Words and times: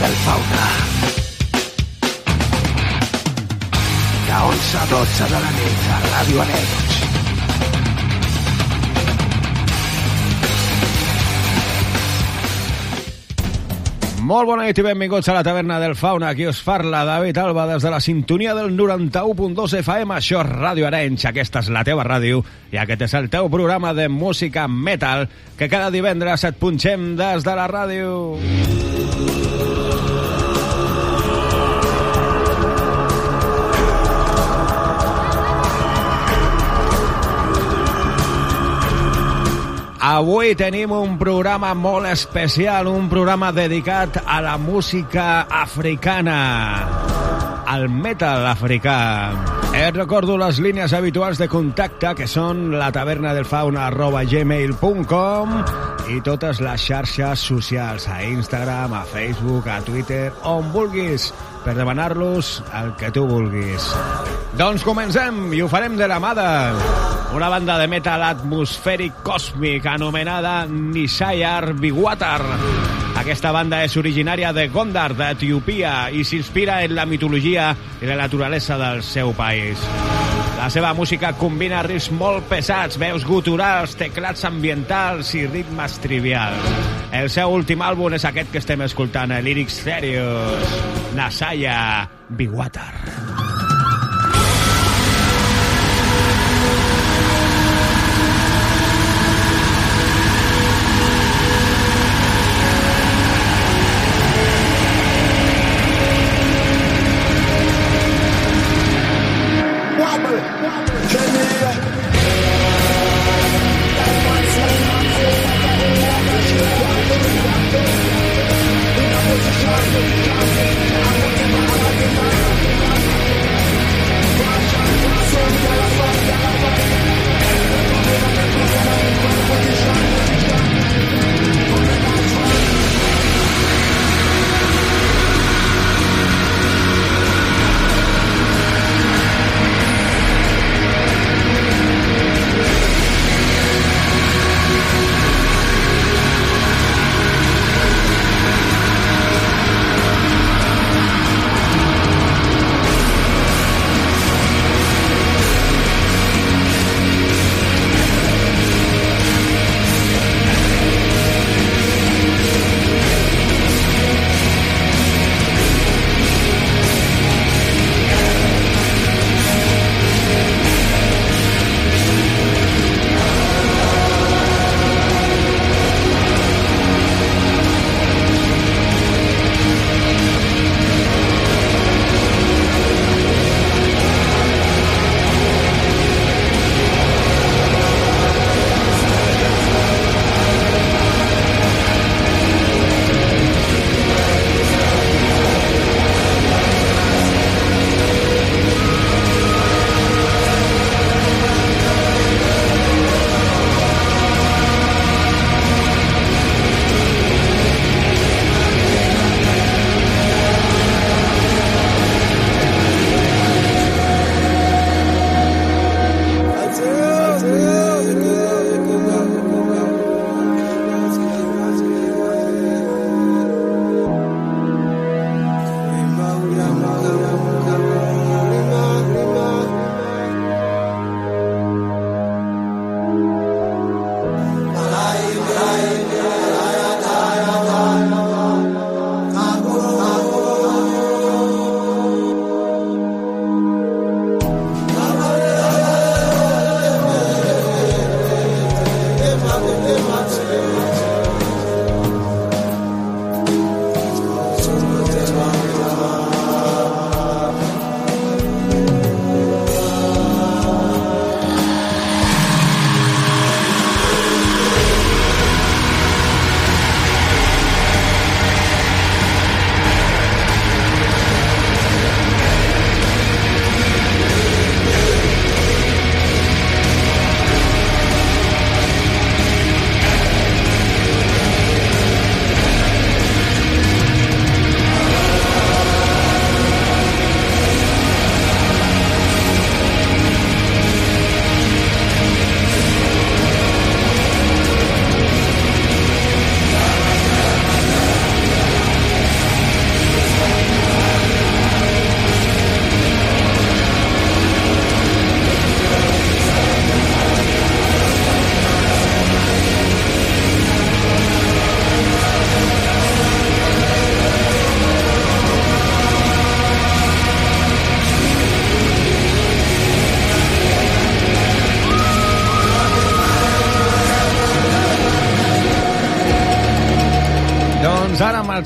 Del 0.00 0.12
fauna. 0.24 0.66
De 4.26 4.32
11 4.32 4.78
a 4.78 4.86
12 4.86 5.24
de 5.24 5.40
la 5.40 5.50
nit 5.56 5.88
a 5.90 5.98
Ràdio 6.12 6.42
Anecs. 6.44 6.86
Molt 14.28 14.44
bona 14.44 14.66
nit 14.68 14.76
i 14.76 14.84
benvinguts 14.84 15.30
a 15.30 15.34
la 15.38 15.42
taverna 15.42 15.78
del 15.80 15.94
Fauna. 15.96 16.34
Aquí 16.34 16.44
us 16.46 16.60
parla 16.60 17.00
David 17.08 17.38
Alba 17.40 17.64
des 17.70 17.82
de 17.82 17.90
la 17.90 18.00
sintonia 18.00 18.52
del 18.54 18.76
91.2 18.76 19.78
FM. 19.80 20.18
Això 20.18 20.42
és 20.44 20.52
Ràdio 20.52 20.86
Arenys, 20.86 21.24
aquesta 21.30 21.64
és 21.64 21.72
la 21.72 21.86
teva 21.88 22.04
ràdio 22.04 22.44
i 22.70 22.76
aquest 22.76 23.06
és 23.08 23.16
el 23.16 23.30
teu 23.32 23.48
programa 23.48 23.94
de 23.96 24.10
música 24.12 24.68
metal 24.68 25.30
que 25.56 25.70
cada 25.72 25.90
divendres 25.90 26.44
et 26.44 26.60
punxem 26.60 27.14
des 27.16 27.46
de 27.46 27.56
la 27.56 27.70
ràdio. 27.72 29.47
Avui 40.08 40.54
tenim 40.56 40.88
un 40.96 41.18
programa 41.20 41.74
molt 41.76 42.08
especial, 42.08 42.86
un 42.88 43.10
programa 43.12 43.50
dedicat 43.52 44.22
a 44.24 44.38
la 44.40 44.54
música 44.56 45.42
africana, 45.52 46.38
al 47.68 47.90
metal 47.92 48.46
africà. 48.48 48.96
Et 49.76 49.92
recordo 49.92 50.38
les 50.40 50.62
línies 50.64 50.94
habituals 50.96 51.36
de 51.36 51.50
contacte, 51.52 52.14
que 52.16 52.24
són 52.24 52.70
la 52.80 52.88
taverna 52.88 53.34
del 53.36 53.44
fauna 53.44 53.84
arroba 53.90 54.24
gmail.com 54.24 55.52
i 56.08 56.22
totes 56.24 56.62
les 56.64 56.88
xarxes 56.88 57.44
socials, 57.52 58.08
a 58.08 58.22
Instagram, 58.24 58.96
a 58.96 59.04
Facebook, 59.04 59.68
a 59.68 59.82
Twitter, 59.84 60.32
on 60.48 60.72
vulguis, 60.72 61.34
per 61.68 61.76
demanar-los 61.76 62.62
el 62.80 62.94
que 62.96 63.10
tu 63.12 63.26
vulguis. 63.28 63.90
Doncs 64.56 64.80
comencem 64.86 65.50
i 65.52 65.60
ho 65.60 65.66
farem 65.68 65.98
de 66.00 66.06
la 66.08 66.16
mà 66.16 66.30
de 66.32 66.46
una 67.36 67.50
banda 67.52 67.76
de 67.76 67.88
metal 67.92 68.22
atmosfèric 68.24 69.18
còsmic 69.26 69.84
anomenada 69.92 70.62
Nishayar 70.64 71.74
Bigwatar. 71.76 72.40
Aquesta 73.20 73.52
banda 73.52 73.82
és 73.84 73.98
originària 74.00 74.54
de 74.56 74.64
Gondar, 74.72 75.10
d'Etiopia, 75.18 76.08
i 76.08 76.24
s'inspira 76.24 76.78
en 76.86 76.94
la 76.96 77.04
mitologia 77.04 77.74
i 78.00 78.08
la 78.08 78.16
naturalesa 78.16 78.78
del 78.80 79.02
seu 79.04 79.34
país. 79.36 79.82
La 80.56 80.70
seva 80.72 80.94
música 80.96 81.34
combina 81.36 81.82
ritmes 81.84 82.08
molt 82.16 82.48
pesats, 82.48 82.96
veus 82.96 83.28
guturals, 83.28 83.92
teclats 84.00 84.48
ambientals 84.48 85.34
i 85.36 85.44
ritmes 85.46 86.00
trivials. 86.00 86.72
El 87.12 87.28
seu 87.28 87.52
últim 87.52 87.84
àlbum 87.84 88.16
és 88.16 88.24
aquest 88.24 88.54
que 88.54 88.64
estem 88.64 88.88
escoltant, 88.88 89.36
Lyrics 89.44 89.82
Serious, 89.84 90.97
Nasaya 91.18 92.06
Bigwatar. 92.30 92.94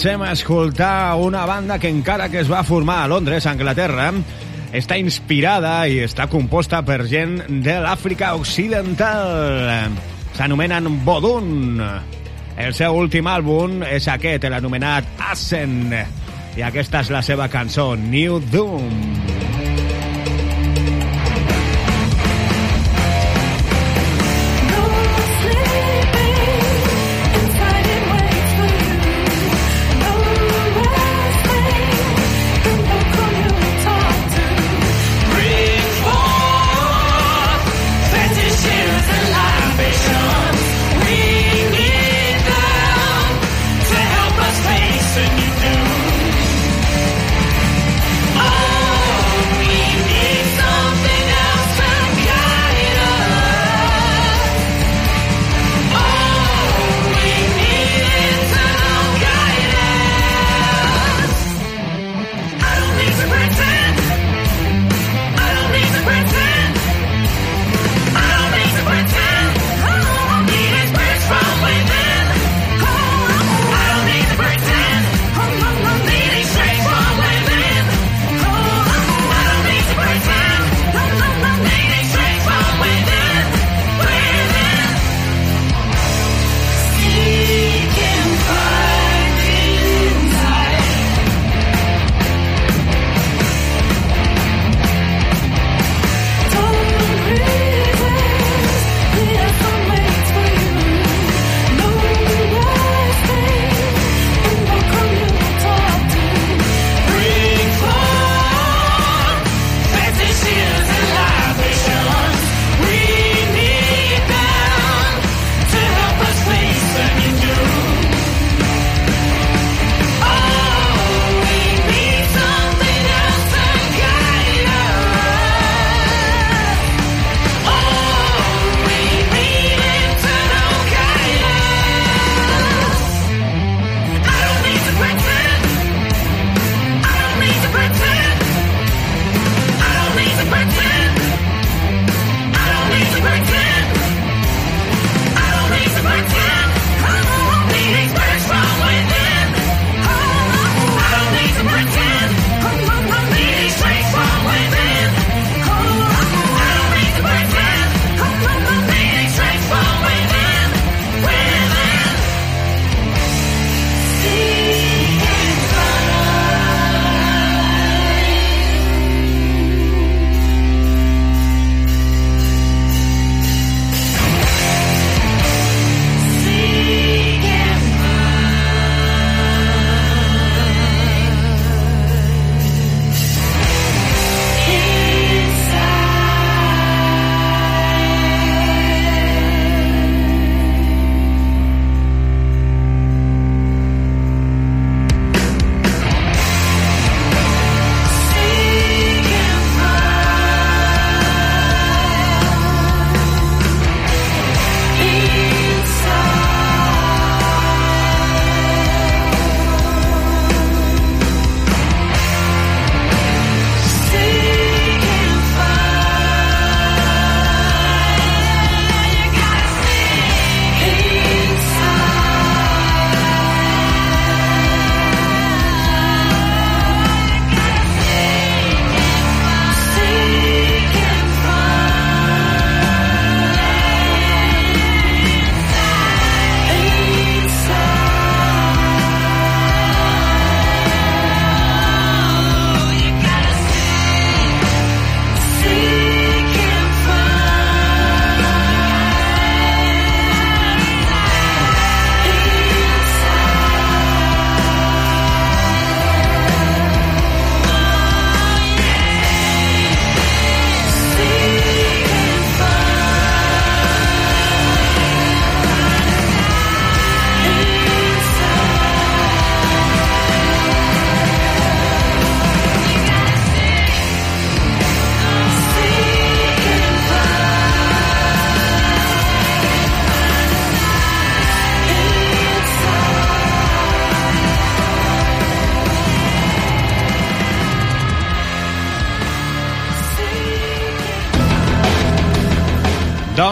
Marxem 0.03 0.23
a 0.23 0.33
escoltar 0.33 1.15
una 1.15 1.47
banda 1.47 1.79
que 1.79 1.89
encara 1.89 2.29
que 2.29 2.41
es 2.41 2.49
va 2.51 2.65
formar 2.67 3.05
a 3.05 3.07
Londres, 3.07 3.45
Anglaterra, 3.47 4.09
està 4.75 4.97
inspirada 4.99 5.77
i 5.87 6.01
està 6.03 6.27
composta 6.27 6.81
per 6.83 7.05
gent 7.07 7.37
de 7.63 7.77
l'Àfrica 7.85 8.33
Occidental. 8.35 9.95
S'anomenen 10.35 10.91
Bodun. 11.07 11.79
El 12.59 12.75
seu 12.75 12.99
últim 12.99 13.31
àlbum 13.31 13.85
és 13.87 14.11
aquest, 14.11 14.51
l'anomenat 14.51 15.23
Ascent. 15.31 15.95
I 16.59 16.67
aquesta 16.67 17.07
és 17.07 17.15
la 17.15 17.23
seva 17.23 17.47
cançó, 17.47 17.93
New 17.95 18.43
Doom. 18.51 19.12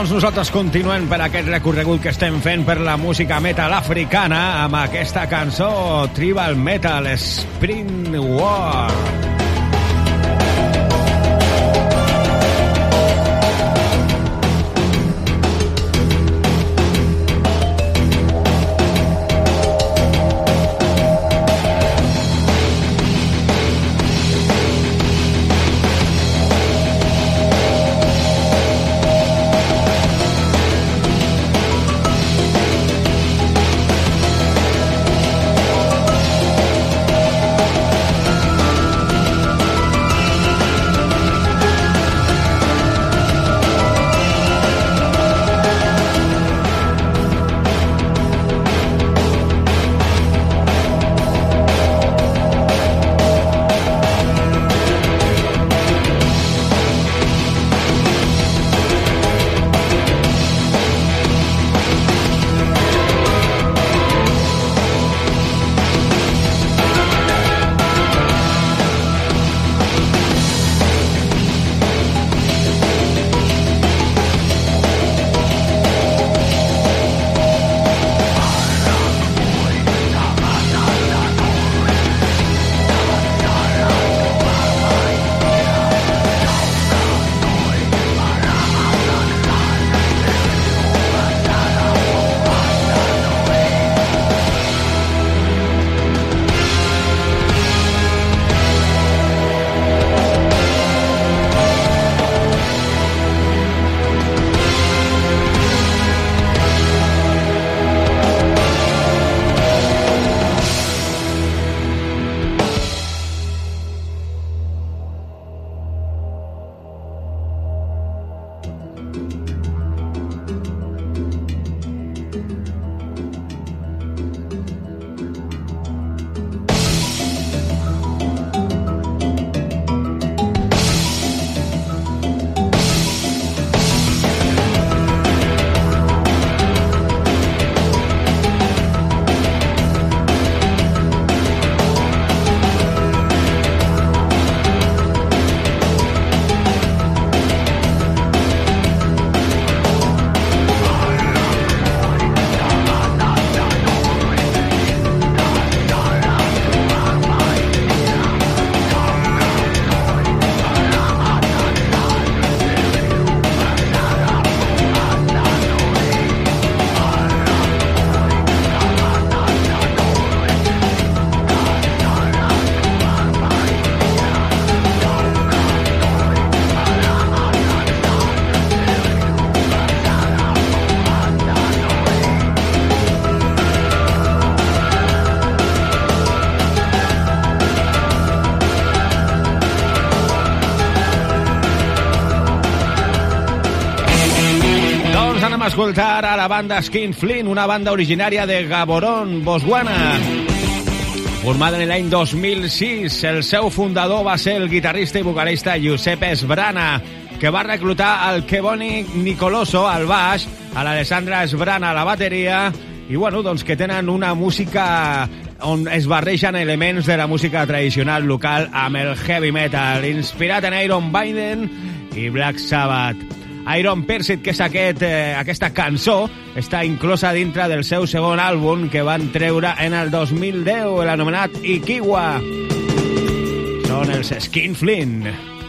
Doncs 0.00 0.14
nosaltres 0.16 0.48
continuem 0.48 1.02
per 1.10 1.18
aquest 1.20 1.50
recorregut 1.52 2.00
que 2.00 2.08
estem 2.08 2.38
fent 2.40 2.62
per 2.64 2.78
la 2.80 2.94
música 2.96 3.36
metal 3.44 3.74
africana 3.76 4.38
amb 4.62 4.78
aquesta 4.78 5.26
cançó 5.28 5.68
Tribal 6.16 6.56
Metal 6.56 7.10
Spring 7.20 8.16
War. 8.16 9.39
Escoltar 195.80 196.26
a 196.26 196.36
la 196.36 196.46
banda 196.46 196.82
Skin 196.82 197.14
Flint, 197.14 197.48
una 197.48 197.64
banda 197.64 197.92
originària 197.92 198.44
de 198.44 198.66
Gaborone, 198.68 199.38
Botswana. 199.40 200.18
Formada 201.40 201.80
en 201.80 201.88
l'any 201.88 202.10
2006, 202.12 203.16
el 203.24 203.40
seu 203.40 203.70
fundador 203.72 204.20
va 204.26 204.36
ser 204.36 204.58
el 204.60 204.68
guitarrista 204.68 205.22
i 205.22 205.24
vocalista 205.24 205.78
Giuseppe 205.80 206.34
Esbrana, 206.34 207.00
que 207.40 207.48
va 207.48 207.64
reclutar 207.64 208.28
al 208.28 208.44
Keboni 208.44 209.06
Nicoloso 209.24 209.86
al 209.88 210.04
baix, 210.04 210.44
a 210.76 210.84
l'Alessandra 210.84 211.40
Esbrana 211.48 211.94
a 211.94 211.96
la 211.96 212.04
bateria, 212.04 212.66
i 213.08 213.16
bueno, 213.16 213.40
doncs 213.40 213.64
que 213.64 213.78
tenen 213.80 214.12
una 214.12 214.34
música 214.34 215.30
on 215.64 215.88
es 215.88 216.04
barregen 216.06 216.60
elements 216.60 217.08
de 217.08 217.16
la 217.16 217.26
música 217.26 217.64
tradicional 217.64 218.28
local 218.28 218.68
amb 218.68 219.00
el 219.00 219.16
heavy 219.16 219.48
metal, 219.48 220.04
inspirat 220.04 220.68
en 220.68 220.76
Iron 220.84 221.08
Maiden 221.08 221.70
i 222.12 222.28
Black 222.28 222.60
Sabbath. 222.60 223.29
Iron 223.78 224.02
Persit, 224.08 224.42
que 224.42 224.50
és 224.54 224.60
aquest, 224.60 225.02
eh, 225.02 225.34
aquesta 225.38 225.70
cançó, 225.76 226.24
està 226.56 226.82
inclosa 226.84 227.32
dintre 227.36 227.68
del 227.68 227.84
seu 227.84 228.06
segon 228.10 228.40
àlbum 228.42 228.88
que 228.90 229.04
van 229.06 229.28
treure 229.34 229.74
en 229.78 229.94
el 229.94 230.10
2010, 230.10 231.04
l'anomenat 231.06 231.60
Ikiwa. 231.62 232.26
Són 233.86 234.10
els 234.16 234.34
Skin 234.40 234.74
Flint. 234.74 235.59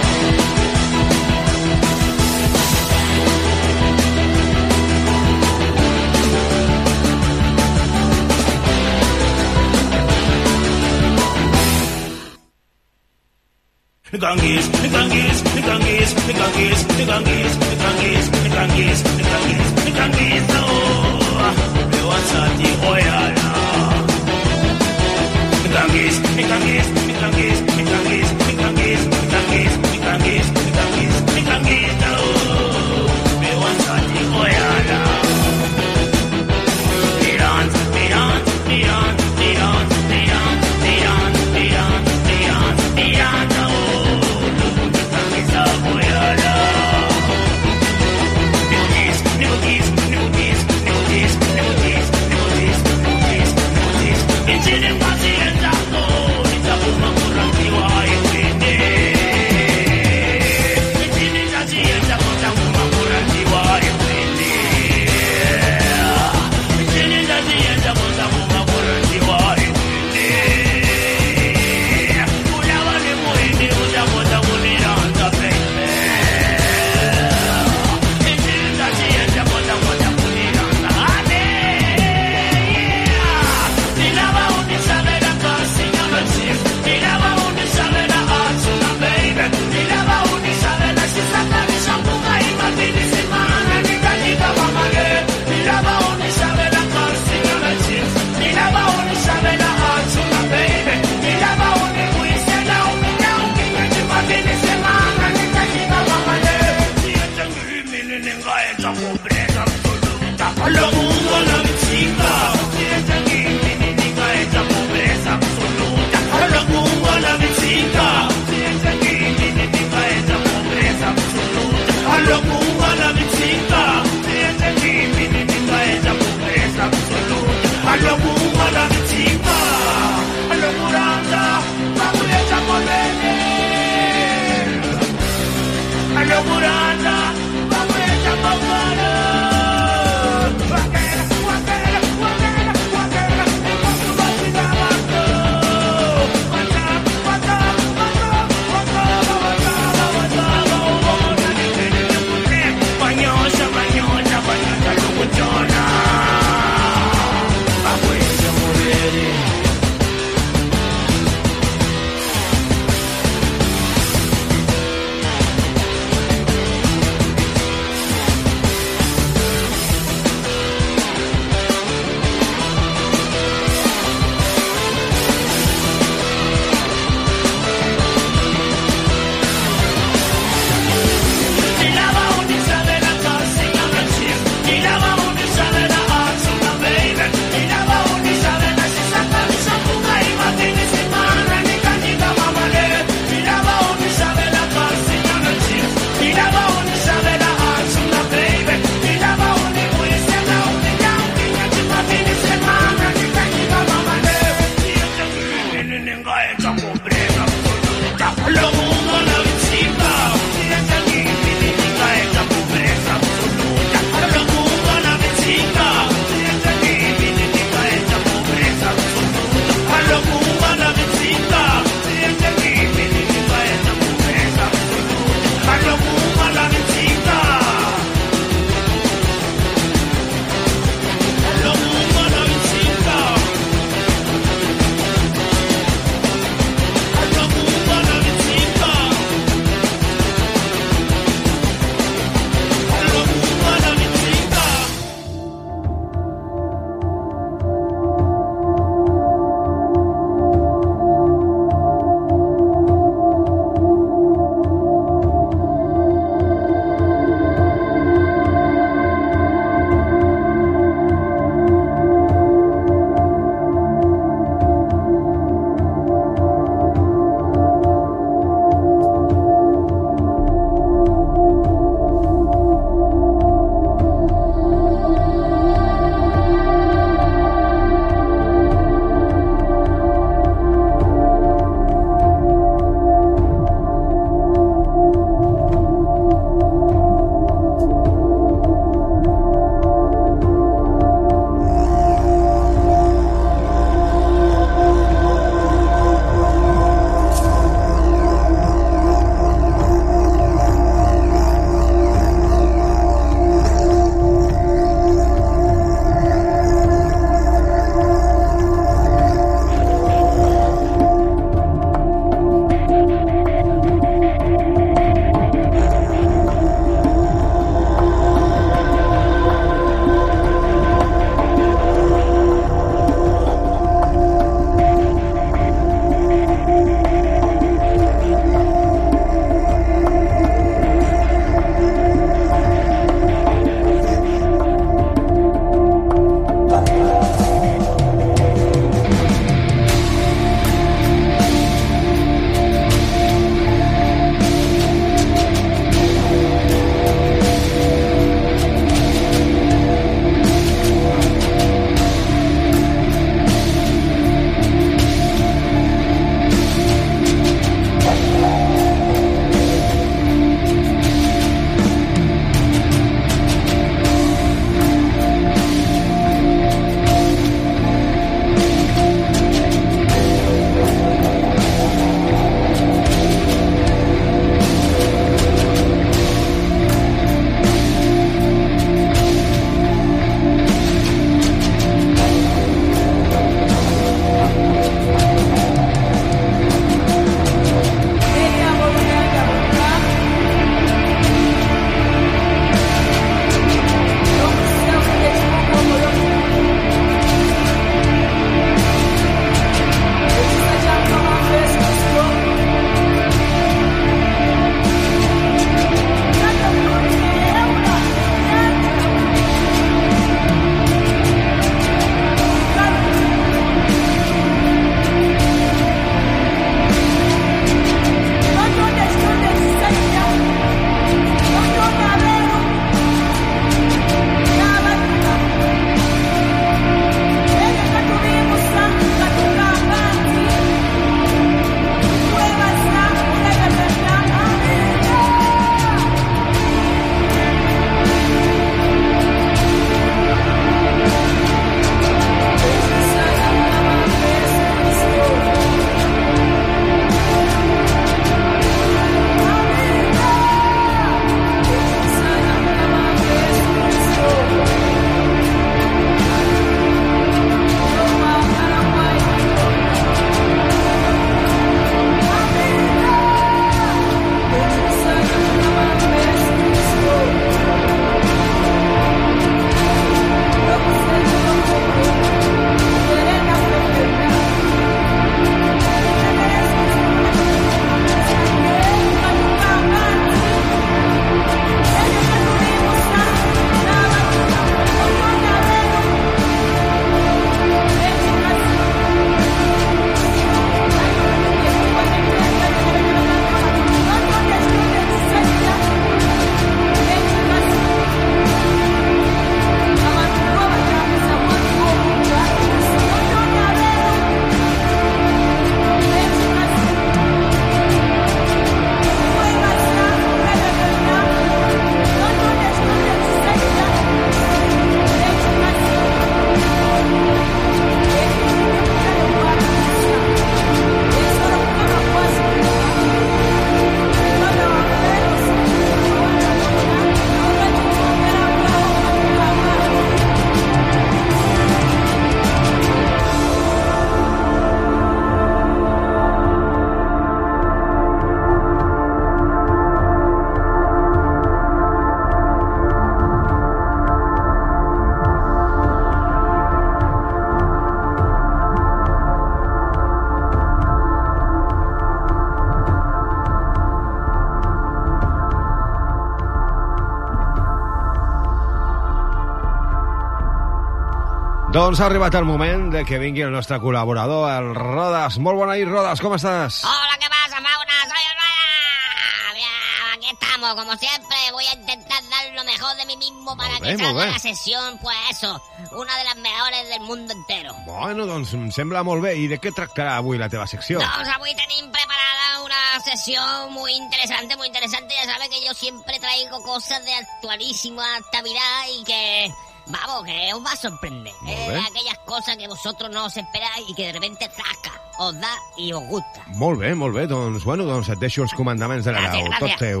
Doncs 561.84 562.00
ha 562.00 562.06
arribat 562.06 562.32
el 562.38 562.46
moment 562.48 562.86
de 562.94 563.02
que 563.04 563.18
vingui 563.20 563.42
el 563.44 563.50
nostre 563.52 563.76
col·laborador, 563.76 564.46
el 564.48 564.70
Rodas. 564.72 565.34
Molt 565.36 565.58
bona 565.60 565.74
nit, 565.76 565.84
Rodas, 565.84 566.22
com 566.24 566.32
estàs? 566.32 566.78
Hola, 566.88 567.18
¿qué 567.20 567.28
pasa, 567.28 567.58
Fauna? 567.60 567.98
Soy 568.08 568.22
el 568.24 568.38
Rodas. 568.38 569.58
Ya, 569.60 570.14
aquí 570.14 570.30
estamos, 570.32 570.74
como 570.76 570.96
siempre. 570.96 571.36
Voy 571.52 571.66
a 571.66 571.74
intentar 571.74 572.22
dar 572.30 572.54
lo 572.54 572.64
mejor 572.64 572.96
de 572.96 573.04
mí 573.04 573.18
mismo 573.18 573.54
para 573.58 573.76
que 573.76 573.84
bé, 573.84 573.98
molt 573.98 574.16
salga 574.16 574.26
la 574.32 574.38
sesión, 574.38 574.98
pues 575.02 575.18
eso, 575.28 575.60
una 575.92 576.16
de 576.16 576.24
las 576.24 576.36
mejores 576.36 576.88
del 576.88 577.00
mundo 577.00 577.34
entero. 577.34 577.74
Bueno, 577.84 578.24
doncs 578.24 578.54
em 578.56 578.70
sembla 578.72 579.04
molt 579.04 579.20
bé. 579.20 579.34
I 579.36 579.44
de 579.52 579.60
què 579.60 579.74
tractarà 579.76 580.16
avui 580.22 580.40
la 580.40 580.48
teva 580.48 580.64
secció? 580.64 581.04
Doncs 581.04 581.34
avui 581.36 581.52
tenim 581.52 581.92
preparada 581.92 582.64
una 582.64 583.04
sesión 583.04 583.74
muy 583.76 583.92
interesante, 583.92 584.56
muy 584.56 584.72
interesante. 584.72 585.12
Ya 585.20 585.34
sabes 585.34 585.50
que 585.50 585.60
yo 585.60 585.74
siempre 585.74 586.18
traigo 586.18 586.62
cosas 586.62 587.04
de 587.04 587.12
actualísima 587.12 588.16
actualidad 588.16 588.88
y 588.88 589.04
que, 589.04 589.52
vamos, 589.86 590.24
que 590.24 590.52
os 590.54 590.64
va 590.64 590.72
a 590.72 590.76
sorprender. 590.76 591.32
Muy 591.42 591.52
Eh, 591.52 591.82
cosas 592.24 592.56
que 592.56 592.66
vosotros 592.66 593.10
no 593.10 593.26
os 593.26 593.36
esperáis 593.36 593.88
y 593.88 593.94
que 593.94 594.06
de 594.06 594.12
repente 594.12 594.48
zasca, 594.48 594.92
os 595.18 595.38
da 595.40 595.50
y 595.76 595.92
os 595.92 596.02
gusta. 596.08 596.42
Molt 596.56 596.80
bé, 596.80 596.94
molt 596.94 597.14
bé. 597.14 597.26
Doncs, 597.26 597.64
bueno, 597.64 597.84
doncs 597.84 598.08
et 598.08 598.18
deixo 598.18 598.42
els 598.42 598.54
comandaments 598.54 599.04
de 599.04 599.12
la 599.12 599.20
Gràcies, 599.20 599.44
nau. 599.44 599.52
gràcies. 599.52 599.70
Tot 599.70 599.78
teu. 599.78 600.00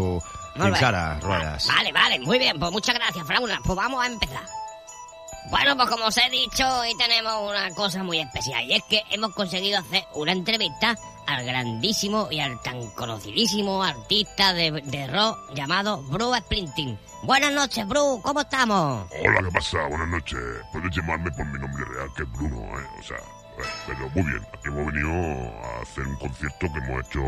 Molt 0.56 0.70
Fins 0.76 0.80
bé. 0.80 0.86
ara, 0.86 1.18
Rodas. 1.20 1.66
Vale, 1.66 1.92
vale, 1.92 2.18
muy 2.20 2.38
bien, 2.38 2.58
pues 2.58 2.72
muchas 2.72 2.94
gracias, 2.94 3.26
Frauna. 3.26 3.60
Pues 3.64 3.76
vamos 3.76 4.02
a 4.02 4.06
empezar. 4.06 4.42
Bueno, 5.50 5.76
pues 5.76 5.90
como 5.90 6.06
os 6.06 6.16
he 6.16 6.30
dicho, 6.30 6.66
hoy 6.80 6.96
tenemos 6.96 7.50
una 7.50 7.68
cosa 7.74 8.02
muy 8.02 8.18
especial 8.20 8.64
y 8.64 8.74
es 8.74 8.82
que 8.88 9.02
hemos 9.10 9.34
conseguido 9.34 9.78
hacer 9.78 10.04
una 10.14 10.32
entrevista 10.32 10.94
al 11.26 11.44
grandísimo 11.44 12.28
y 12.30 12.40
al 12.40 12.60
tan 12.62 12.90
conocidísimo 12.90 13.82
artista 13.82 14.52
de, 14.52 14.70
de 14.72 15.06
rock 15.06 15.38
llamado 15.54 16.02
Bruce 16.04 16.40
Springsteen. 16.40 16.98
Buenas 17.22 17.52
noches, 17.52 17.86
Bruce, 17.86 18.22
¿cómo 18.22 18.40
estamos? 18.40 19.08
Hola, 19.24 19.40
¿qué 19.42 19.50
pasa? 19.52 19.86
Buenas 19.88 20.08
noches. 20.08 20.38
Puedes 20.72 20.94
llamarme 20.94 21.30
por 21.30 21.46
mi 21.46 21.58
nombre 21.58 21.84
real, 21.86 22.08
que 22.14 22.22
es 22.22 22.32
Bruno, 22.32 22.78
¿eh? 22.78 22.86
O 22.98 23.02
sea, 23.02 23.16
eh, 23.16 23.62
pero 23.86 24.10
muy 24.10 24.22
bien. 24.24 24.46
Aquí 24.52 24.68
hemos 24.68 24.92
venido 24.92 25.10
a 25.10 25.82
hacer 25.82 26.06
un 26.06 26.16
concierto 26.16 26.66
que 26.72 26.78
hemos 26.80 27.06
hecho 27.06 27.22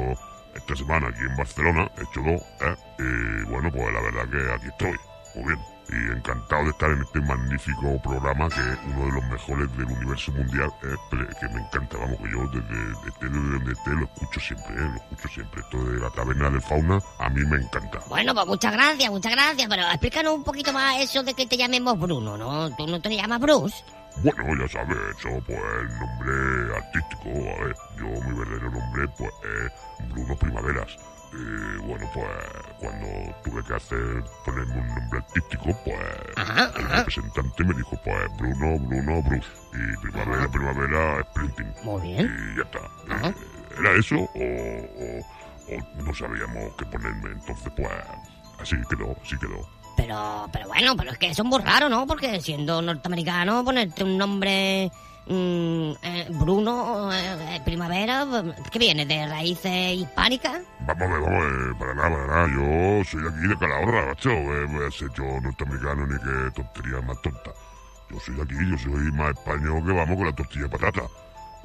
esta 0.54 0.76
semana 0.76 1.08
aquí 1.08 1.20
en 1.20 1.36
Barcelona. 1.36 1.90
He 1.96 2.02
hecho 2.02 2.20
dos, 2.20 2.42
¿eh? 2.60 2.76
Y 2.98 3.50
bueno, 3.50 3.70
pues 3.72 3.94
la 3.94 4.00
verdad 4.02 4.28
que 4.30 4.52
aquí 4.52 4.66
estoy. 4.68 4.96
Muy 5.34 5.54
bien. 5.54 5.75
Y 5.88 6.16
encantado 6.16 6.64
de 6.64 6.70
estar 6.70 6.90
en 6.90 7.00
este 7.02 7.20
magnífico 7.20 8.02
programa 8.02 8.48
que 8.48 8.60
es 8.60 8.78
uno 8.86 9.06
de 9.06 9.12
los 9.12 9.24
mejores 9.24 9.76
del 9.76 9.86
universo 9.86 10.32
mundial, 10.32 10.68
eh, 10.82 10.96
que 11.40 11.48
me 11.48 11.60
encanta, 11.60 11.98
vamos, 11.98 12.18
que 12.18 12.30
yo 12.30 12.48
desde, 12.48 12.76
desde, 13.04 13.28
desde 13.28 13.50
donde 13.50 13.72
esté 13.72 13.90
lo 13.90 14.04
escucho 14.04 14.40
siempre, 14.40 14.74
¿eh? 14.74 14.88
Lo 14.88 14.96
escucho 14.96 15.28
siempre. 15.28 15.60
Esto 15.60 15.84
de 15.84 16.00
la 16.00 16.10
taberna 16.10 16.50
del 16.50 16.62
fauna 16.62 16.98
a 17.18 17.28
mí 17.30 17.40
me 17.46 17.56
encanta. 17.56 18.00
Bueno, 18.08 18.34
pues 18.34 18.46
muchas 18.46 18.72
gracias, 18.72 19.10
muchas 19.10 19.32
gracias, 19.32 19.68
pero 19.68 19.82
explícanos 19.82 20.34
un 20.34 20.44
poquito 20.44 20.72
más 20.72 21.00
eso 21.00 21.22
de 21.22 21.34
que 21.34 21.46
te 21.46 21.56
llamemos 21.56 21.98
Bruno, 21.98 22.36
¿no? 22.36 22.74
¿Tú 22.76 22.86
no 22.86 23.00
te 23.00 23.14
llamas 23.14 23.40
Bruce? 23.40 23.84
Bueno, 24.22 24.66
ya 24.66 24.68
sabes, 24.68 24.96
eso 25.18 25.28
pues 25.46 25.58
el 25.58 25.98
nombre 25.98 26.76
artístico, 26.76 27.28
a 27.28 27.64
ver, 27.64 27.76
yo 27.98 28.06
mi 28.06 28.38
verdadero 28.38 28.70
nombre 28.70 29.08
pues 29.18 29.30
es 29.44 30.08
Bruno 30.08 30.36
Primaveras. 30.36 30.96
Y 31.32 31.76
bueno, 31.86 32.08
pues 32.14 32.26
cuando 32.78 33.06
tuve 33.44 33.62
que 33.64 33.74
hacer, 33.74 34.24
ponerme 34.44 34.80
un 34.80 34.86
nombre 34.94 35.18
artístico, 35.18 35.64
pues 35.84 35.98
Ajá, 36.36 36.70
el 36.76 36.84
ajá. 36.84 36.96
representante 36.98 37.64
me 37.64 37.74
dijo 37.74 38.00
pues 38.04 38.36
Bruno, 38.38 38.78
Bruno, 38.80 39.22
Bruce. 39.22 39.48
Y 39.74 39.96
Primavera, 40.02 40.48
Primavera, 40.50 41.22
Sprinting. 41.30 41.74
Muy 41.84 42.02
bien. 42.02 42.36
Y 42.54 42.56
ya 42.56 42.62
está. 42.62 43.28
Eh, 43.28 43.34
¿Era 43.78 43.92
eso 43.98 44.16
o, 44.16 44.22
o- 44.22 45.20
o 45.76 46.02
no 46.04 46.14
sabíamos 46.14 46.74
qué 46.78 46.86
ponerme? 46.86 47.30
Entonces 47.32 47.72
pues 47.76 47.90
así 48.60 48.76
quedó, 48.88 49.14
así 49.22 49.36
quedó. 49.38 49.68
Pero, 49.96 50.48
pero 50.52 50.68
bueno, 50.68 50.94
pero 50.96 51.10
es 51.10 51.18
que 51.18 51.28
eso 51.30 51.42
es 51.42 51.48
muy 51.48 51.60
raro, 51.62 51.88
¿no? 51.88 52.06
Porque 52.06 52.40
siendo 52.40 52.80
norteamericano, 52.82 53.64
ponerte 53.64 54.04
un 54.04 54.16
nombre 54.16 54.90
mm, 55.26 55.92
eh, 56.02 56.28
Bruno, 56.30 57.12
eh, 57.12 57.56
eh, 57.56 57.60
Primavera, 57.64 58.26
¿qué 58.70 58.78
viene? 58.78 59.06
¿De 59.06 59.26
raíces 59.26 59.96
hispánicas? 59.96 60.62
Vamos 60.80 61.02
a 61.02 61.06
ver, 61.06 61.20
vamos 61.20 61.42
a 61.42 61.46
ver, 61.46 61.76
para 61.78 61.94
nada, 61.94 62.10
para 62.10 62.26
nada. 62.26 62.48
Yo 62.48 63.04
soy 63.04 63.26
aquí 63.26 63.48
de 63.48 63.56
Calahorra, 63.58 64.06
macho. 64.06 64.30
Eh, 64.30 64.90
ser 64.90 65.10
yo 65.16 65.40
norteamericano 65.40 66.06
ni 66.06 66.18
qué 66.18 66.50
tontería 66.54 67.00
más 67.02 67.20
tonta. 67.22 67.50
Yo 68.10 68.20
soy 68.20 68.34
de 68.36 68.42
aquí, 68.42 68.54
yo 68.70 68.78
soy 68.78 69.12
más 69.12 69.30
español 69.30 69.84
que 69.84 69.92
vamos 69.92 70.16
con 70.16 70.26
la 70.26 70.34
tortilla 70.34 70.62
de 70.64 70.68
patata. 70.70 71.02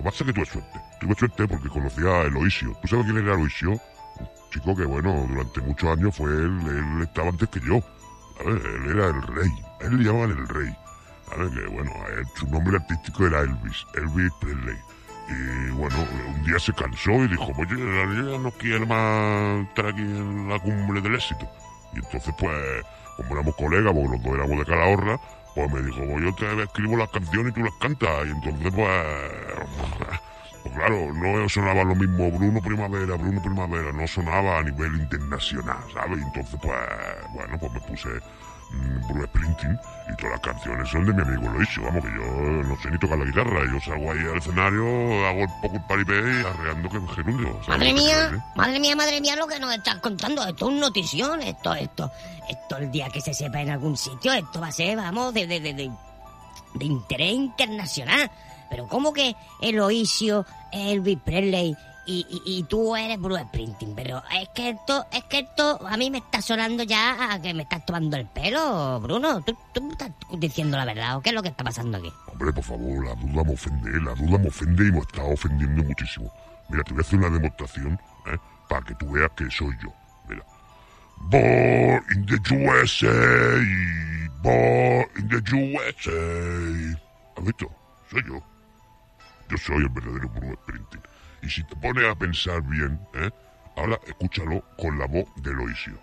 Lo 0.04 0.12
que 0.12 0.26
que 0.26 0.34
tuve 0.34 0.46
suerte. 0.46 0.82
Tuve 1.00 1.16
suerte 1.16 1.48
porque 1.48 1.70
conocía 1.70 2.10
a 2.10 2.22
Eloisio. 2.24 2.76
¿Tú 2.82 2.88
sabes 2.88 3.06
quién 3.06 3.18
era 3.18 3.36
Eloisio? 3.36 3.72
Un 3.72 4.28
chico 4.52 4.76
que, 4.76 4.86
bueno, 4.86 5.26
durante 5.28 5.62
muchos 5.62 5.90
años 5.90 6.16
fue 6.16 6.32
él, 6.32 6.60
él 6.68 7.02
estaba 7.04 7.30
antes 7.30 7.50
que 7.50 7.60
yo. 7.60 7.80
¿Sabes? 8.38 8.64
Él 8.66 8.98
era 8.98 9.08
el 9.08 9.22
rey. 9.22 9.52
A 9.80 9.86
él 9.86 9.98
le 9.98 10.04
llamaban 10.06 10.32
el 10.32 10.48
rey. 10.48 10.76
Que, 11.32 11.68
bueno, 11.68 11.92
su 12.36 12.48
nombre 12.48 12.78
artístico 12.78 13.26
era 13.26 13.42
Elvis. 13.42 13.86
Elvis 13.96 14.32
Presley. 14.40 14.78
Y 15.30 15.72
bueno, 15.72 15.96
un 16.28 16.44
día 16.44 16.60
se 16.60 16.74
cansó 16.74 17.12
y 17.12 17.28
dijo, 17.30 17.52
oye, 17.58 17.78
yo 17.78 18.32
ya 18.32 18.38
no 18.38 18.52
quiero 18.52 18.86
más 18.86 19.68
estar 19.68 19.88
aquí 19.88 20.02
en 20.02 20.50
la 20.50 20.60
cumbre 20.60 21.00
del 21.02 21.16
éxito. 21.16 21.50
Y 21.94 22.00
entonces, 22.00 22.34
pues, 22.38 22.84
como 23.18 23.34
éramos 23.36 23.56
colegas, 23.56 23.94
porque 23.94 24.18
los 24.18 24.24
dos 24.24 24.36
éramos 24.36 24.60
de 24.60 24.66
Calahorra, 24.66 25.20
pues 25.56 25.72
me 25.72 25.82
dijo, 25.82 26.02
pues 26.06 26.24
yo 26.24 26.36
te 26.36 26.64
escribo 26.64 26.98
las 26.98 27.10
canciones 27.10 27.52
y 27.52 27.56
tú 27.56 27.64
las 27.64 27.74
cantas. 27.76 28.28
Y 28.28 28.32
entonces, 28.32 28.74
pues, 28.74 29.06
pues 30.64 30.76
claro, 30.76 31.14
no 31.14 31.50
sonaba 31.50 31.84
lo 31.84 31.96
mismo 31.96 32.32
Bruno 32.32 32.62
Primavera, 32.62 33.16
Bruno 33.16 33.42
Primavera, 33.42 33.92
no 33.94 34.08
sonaba 34.08 34.60
a 34.60 34.64
nivel 34.64 34.96
internacional, 34.96 35.80
¿sabes? 35.94 36.20
Y 36.20 36.24
entonces, 36.24 36.60
pues, 36.62 36.80
bueno, 37.34 37.58
pues 37.58 37.72
me 37.72 37.80
puse 37.82 38.10
mm, 38.72 39.24
Springsteen 39.26 39.80
y 40.12 40.16
todas 40.16 40.32
las 40.32 40.40
canciones 40.42 40.90
son 40.90 41.06
de 41.06 41.14
mi 41.14 41.22
amigo 41.22 41.52
Loisio, 41.52 41.84
vamos, 41.84 42.04
que 42.04 42.12
yo 42.12 42.24
no 42.64 42.82
sé 42.82 42.92
ni 42.92 42.98
tocar 42.98 43.18
la 43.18 43.26
guitarra, 43.26 43.60
yo 43.72 43.80
salgo 43.80 44.12
ahí 44.12 44.20
al 44.20 44.38
escenario, 44.38 45.28
hago 45.28 45.40
el 45.42 45.50
poco 45.62 45.76
el 45.76 45.84
paripé 45.88 46.14
y 46.14 46.46
arreando 46.46 46.90
que 46.90 47.16
gerundio. 47.16 47.48
¿sabes 47.66 47.68
Madre 47.68 47.94
mía, 47.94 48.24
decir? 48.24 48.40
madre 48.56 48.80
mía, 48.80 48.96
madre 48.96 49.22
mía, 49.22 49.36
lo 49.36 49.48
que 49.48 49.60
nos 49.60 49.74
estás 49.74 49.96
contando. 49.98 50.42
Esto 50.46 50.66
es 50.68 50.74
un 50.74 50.80
notición, 50.80 51.42
esto, 51.42 51.74
esto, 51.76 52.12
esto 52.50 52.78
el 52.78 52.92
día 52.92 53.10
que 53.10 53.22
se 53.22 53.34
sepa 53.34 53.62
en 53.62 53.70
algún 53.70 53.96
sitio, 53.98 54.34
esto 54.34 54.60
va 54.60 54.68
a 54.68 54.72
ser, 54.72 54.98
vamos, 54.98 55.34
de, 55.34 55.48
de, 55.48 55.60
de, 55.60 55.74
de, 55.74 55.92
de 56.76 56.86
interés 56.86 57.34
internacional. 57.34 58.30
Pero 58.70 58.88
¿cómo 58.88 59.12
que 59.12 59.36
Eloisio, 59.62 60.46
Elvis 60.72 61.20
Presley 61.24 61.76
y, 62.06 62.26
y, 62.30 62.58
y 62.58 62.64
tú 62.64 62.96
eres 62.96 63.20
Bruce 63.20 63.44
Springsteen? 63.44 63.96
Pero 63.96 64.24
es 64.40 64.50
que 64.50 64.70
esto, 64.70 65.06
es 65.12 65.24
que 65.26 65.40
esto 65.40 65.80
a 65.88 65.98
mí 65.98 66.10
me 66.10 66.20
está 66.20 66.42
sonando 66.42 66.84
ya 66.84 67.34
a 67.34 67.42
que 67.42 67.54
me 67.54 67.64
estás 67.64 67.86
tomando 67.86 68.18
el 68.18 68.26
pelo, 68.28 69.00
Bruno. 69.00 69.42
¿Tú, 69.42 69.56
estás 69.92 70.12
diciendo 70.38 70.78
la 70.78 70.86
verdad 70.86 71.18
o 71.18 71.22
qué 71.22 71.30
es 71.30 71.36
lo 71.36 71.42
que 71.42 71.50
está 71.50 71.64
pasando 71.64 71.98
aquí? 71.98 72.12
Hombre, 72.28 72.54
por 72.54 72.64
favor, 72.64 73.06
la 73.06 73.16
duda 73.16 73.44
me 73.44 73.54
ofende, 73.54 74.02
la 74.02 74.16
duda 74.16 74.38
me 74.38 74.48
ofende 74.48 74.88
y 74.88 74.92
me 74.92 75.00
está 75.00 75.24
ofendiendo 75.24 75.84
muchísimo. 75.84 76.32
Mira, 76.70 76.84
te 76.84 76.94
voy 76.94 77.02
a 77.02 77.06
hacer 77.06 77.20
una 77.20 77.30
demostración, 77.30 78.00
¿eh? 78.28 78.38
Para 78.70 78.86
que 78.86 78.96
tú 78.96 79.12
veas 79.12 79.30
que 79.36 79.50
soy 79.52 79.76
yo. 79.84 79.94
Mira. 80.28 80.46
Born 81.30 82.04
in 82.16 82.26
the 82.26 82.38
USA, 82.56 83.12
born 84.42 85.06
in 85.18 85.28
the 85.28 85.42
USA. 85.54 87.00
¿Has 87.38 87.46
visto? 87.46 87.68
Soy 88.10 88.24
yo. 88.28 88.42
Yo 89.50 89.58
soy 89.58 89.84
el 89.84 89.90
verdadero 89.90 90.30
Bruno 90.30 90.56
Springsteen. 90.64 91.11
Y 91.42 91.50
si 91.50 91.64
te 91.64 91.76
pones 91.76 92.06
a 92.10 92.16
pensar 92.16 92.62
bien, 92.64 93.00
¿eh? 93.16 93.30
Ahora 93.76 94.00
escúchalo 94.06 94.64
con 94.78 95.00
la 95.00 95.08
voz 95.08 95.28
de 95.38 95.54
Loisio. 95.54 95.98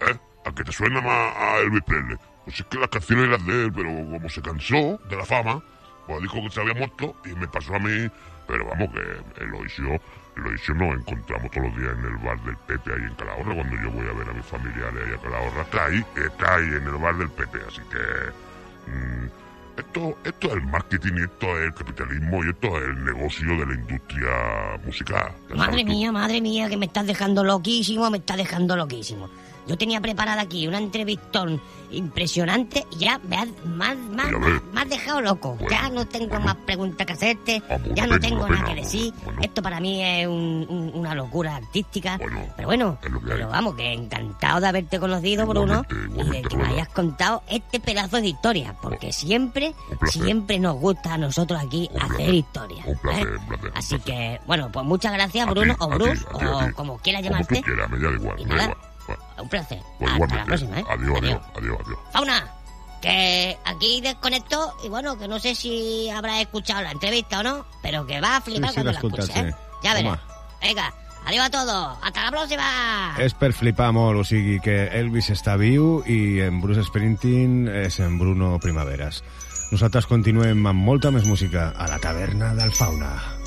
¿Eh? 0.00 0.18
¿A 0.44 0.52
que 0.52 0.64
te 0.64 0.72
suena 0.72 1.00
más 1.00 1.36
a 1.36 1.58
Elvis 1.58 1.82
Presley? 1.82 2.16
Pues 2.44 2.60
es 2.60 2.66
que 2.66 2.78
las 2.78 2.88
canciones 2.88 3.26
eran 3.26 3.46
de 3.46 3.64
él, 3.64 3.72
pero 3.72 3.88
como 3.88 4.28
se 4.28 4.42
cansó 4.42 4.98
de 5.08 5.16
la 5.16 5.24
fama, 5.24 5.62
pues 6.06 6.22
dijo 6.22 6.42
que 6.42 6.50
se 6.50 6.60
había 6.60 6.74
muerto 6.74 7.14
y 7.24 7.28
me 7.34 7.46
pasó 7.46 7.74
a 7.74 7.78
mí. 7.78 8.10
Pero 8.46 8.66
vamos, 8.66 8.88
que 8.92 9.44
Eloisio, 9.44 10.00
Eloisio 10.40 10.74
nos 10.74 10.96
encontramos 10.96 11.50
todos 11.50 11.66
los 11.68 11.76
días 11.76 11.92
en 11.98 12.04
el 12.04 12.16
bar 12.18 12.40
del 12.44 12.56
Pepe 12.66 12.92
ahí 12.92 13.02
en 13.02 13.14
Calahorra. 13.14 13.54
Cuando 13.54 13.76
yo 13.76 13.90
voy 13.90 14.06
a 14.08 14.12
ver 14.12 14.28
a 14.28 14.32
mis 14.32 14.46
familiares 14.46 15.00
ahí 15.06 15.14
a 15.14 15.18
Calahorra, 15.18 15.62
está 15.62 15.84
ahí, 15.86 16.04
está 16.16 16.54
ahí 16.54 16.68
en 16.68 16.84
el 16.86 16.96
bar 16.96 17.16
del 17.16 17.30
Pepe. 17.30 17.58
Así 17.66 17.80
que. 17.90 18.90
mm, 18.90 19.40
esto, 19.80 20.16
esto 20.24 20.48
es 20.48 20.52
el 20.54 20.62
marketing 20.62 21.12
y 21.16 21.22
esto 21.22 21.58
es 21.58 21.64
el 21.64 21.74
capitalismo 21.74 22.44
y 22.44 22.50
esto 22.50 22.68
es 22.78 22.84
el 22.84 23.04
negocio 23.04 23.48
de 23.48 23.66
la 23.66 23.74
industria 23.74 24.30
musical. 24.84 25.32
Madre 25.54 25.84
mía, 25.84 26.12
madre 26.12 26.40
mía, 26.40 26.68
que 26.68 26.76
me 26.76 26.86
estás 26.86 27.06
dejando 27.06 27.42
loquísimo, 27.44 28.10
me 28.10 28.18
estás 28.18 28.36
dejando 28.36 28.76
loquísimo. 28.76 29.30
Yo 29.70 29.78
tenía 29.78 30.00
preparada 30.00 30.42
aquí 30.42 30.66
una 30.66 30.78
entrevistón 30.78 31.60
impresionante 31.92 32.84
y 32.90 32.98
ya 33.04 33.18
me 33.28 33.36
has, 33.36 33.48
más, 33.66 33.96
más, 33.96 34.30
me 34.72 34.80
has 34.80 34.88
dejado 34.88 35.20
loco. 35.20 35.54
Bueno, 35.54 35.70
ya 35.70 35.88
no 35.90 36.04
tengo 36.08 36.28
bueno. 36.30 36.44
más 36.46 36.56
preguntas 36.56 37.06
que 37.06 37.12
hacerte, 37.12 37.62
Ah, 37.70 37.76
ya 37.94 38.06
no 38.06 38.14
pena, 38.14 38.18
tengo 38.20 38.48
nada 38.48 38.64
que 38.64 38.74
decir. 38.80 39.14
Bueno. 39.24 39.40
Esto 39.42 39.62
para 39.62 39.78
mí 39.78 40.02
es 40.02 40.26
un- 40.26 40.66
un- 40.68 40.90
una 40.94 41.14
locura 41.14 41.54
artística. 41.54 42.18
Pero 42.56 42.66
bueno, 42.68 42.98
pero 43.26 43.48
vamos, 43.48 43.76
que 43.76 43.92
encantado 43.92 44.60
de 44.60 44.66
haberte 44.66 44.98
conocido, 44.98 45.46
Bruno, 45.46 45.84
Igualmente, 45.88 46.38
y 46.38 46.42
de 46.42 46.48
que 46.48 46.56
me 46.56 46.66
hayas 46.68 46.88
contado 46.88 47.42
este 47.48 47.78
pedazo 47.78 48.16
de 48.20 48.26
historia, 48.26 48.74
porque 48.82 49.12
siempre, 49.12 49.72
siempre 50.06 50.58
nos 50.58 50.76
gusta 50.80 51.14
a 51.14 51.18
nosotros 51.18 51.60
aquí 51.64 51.88
Un 51.92 52.02
hacer 52.02 52.16
placer. 52.16 52.34
historia. 52.34 52.82
Un 52.86 52.98
placer, 52.98 53.28
¿eh? 53.28 53.36
un 53.38 53.46
placer, 53.46 53.72
Así 53.76 53.98
que, 54.00 54.40
bueno, 54.46 54.68
pues 54.72 54.84
muchas 54.84 55.12
gracias, 55.12 55.46
A 55.46 55.50
Bruno, 55.50 55.76
o 55.78 55.88
Bruce, 55.88 56.24
o 56.32 56.74
como 56.74 56.98
quieras 56.98 57.22
Como 57.22 57.32
llamarte. 57.34 57.56
tú 57.56 57.62
quieras, 57.62 57.88
me 57.90 57.98
da 57.98 58.10
igual, 58.10 58.36
me 58.38 58.44
da 58.44 58.48
nada. 58.56 58.62
igual. 58.64 58.89
Bueno, 59.18 59.42
Un 59.42 59.48
placer. 59.48 59.80
pues 59.98 60.12
Hasta 60.12 60.36
la 60.36 60.44
próxima, 60.44 60.78
¿eh? 60.80 60.84
Adiós, 60.88 61.18
adiós, 61.22 61.40
adiós, 61.56 61.78
adiós. 61.84 61.98
Fauna, 62.12 62.48
que 63.00 63.58
aquí 63.64 64.00
desconecto 64.00 64.76
y 64.84 64.88
bueno, 64.88 65.18
que 65.18 65.26
no 65.28 65.38
sé 65.38 65.54
si 65.54 66.08
habrás 66.10 66.40
escuchado 66.40 66.82
la 66.82 66.90
entrevista 66.92 67.40
o 67.40 67.42
no, 67.42 67.66
pero 67.82 68.06
que 68.06 68.20
va 68.20 68.36
a 68.36 68.40
flipar 68.40 68.70
Sí, 68.70 68.74
sí, 68.76 68.82
cuando 68.82 68.90
l'he 68.90 68.94
la 68.94 68.98
escuches, 68.98 69.36
¿eh? 69.36 69.50
sí. 69.50 69.56
Ya 69.82 69.94
verás. 69.94 70.18
Venga, 70.62 70.92
adiós 71.24 71.46
a 71.46 71.50
todos. 71.50 71.98
Hasta 72.02 72.24
la 72.24 72.30
próxima. 72.30 73.14
És 73.18 73.32
per 73.34 73.52
flipar 73.56 73.92
molt, 73.96 74.20
o 74.20 74.24
sigui 74.28 74.60
que 74.60 74.88
Elvis 75.00 75.30
està 75.32 75.56
viu 75.56 76.02
i 76.06 76.40
en 76.44 76.60
Bruce 76.60 76.84
Springsteen 76.84 77.68
és 77.86 77.96
en 78.04 78.18
Bruno 78.20 78.58
Primaveras. 78.60 79.22
Nosaltres 79.72 80.04
continuem 80.10 80.66
amb 80.66 80.84
molta 80.84 81.10
més 81.14 81.24
música 81.24 81.70
a 81.78 81.86
la 81.88 81.98
taverna 82.02 82.52
del 82.58 82.72
Fauna. 82.76 83.39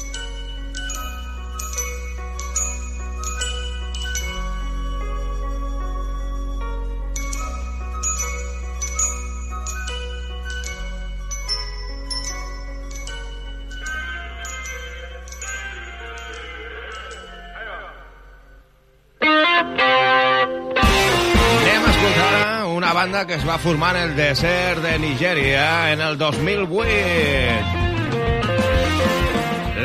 Que 23.28 23.36
es 23.36 23.48
va 23.48 23.58
formar 23.58 23.96
en 23.96 24.02
el 24.10 24.16
desert 24.16 24.82
de 24.84 24.98
Nigèria 25.00 25.94
en 25.94 26.02
el 26.02 26.18
2008. 26.18 26.84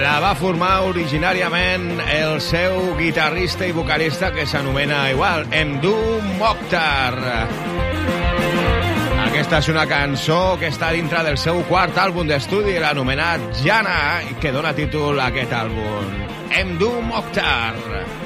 La 0.01 0.19
va 0.23 0.35
formar 0.39 0.83
originàriament 0.89 2.01
el 2.15 2.41
seu 2.43 2.97
guitarrista 2.99 3.67
i 3.67 3.75
vocalista 3.77 4.33
que 4.35 4.47
s'anomena 4.47 5.11
igual, 5.13 5.47
Mdu 5.51 5.95
Mokhtar. 6.41 7.15
Aquesta 9.29 9.63
és 9.63 9.69
una 9.71 9.87
cançó 9.87 10.59
que 10.59 10.71
està 10.73 10.91
dintre 10.97 11.23
del 11.27 11.39
seu 11.39 11.63
quart 11.71 11.99
àlbum 11.99 12.27
d'estudi, 12.31 12.79
l'anomenat 12.83 13.51
Jana, 13.63 13.99
que 14.41 14.55
dona 14.55 14.75
títol 14.75 15.21
a 15.21 15.31
aquest 15.31 15.53
àlbum. 15.55 16.15
Mdu 16.65 16.95
Mokhtar. 17.13 17.77
Shut 17.77 18.18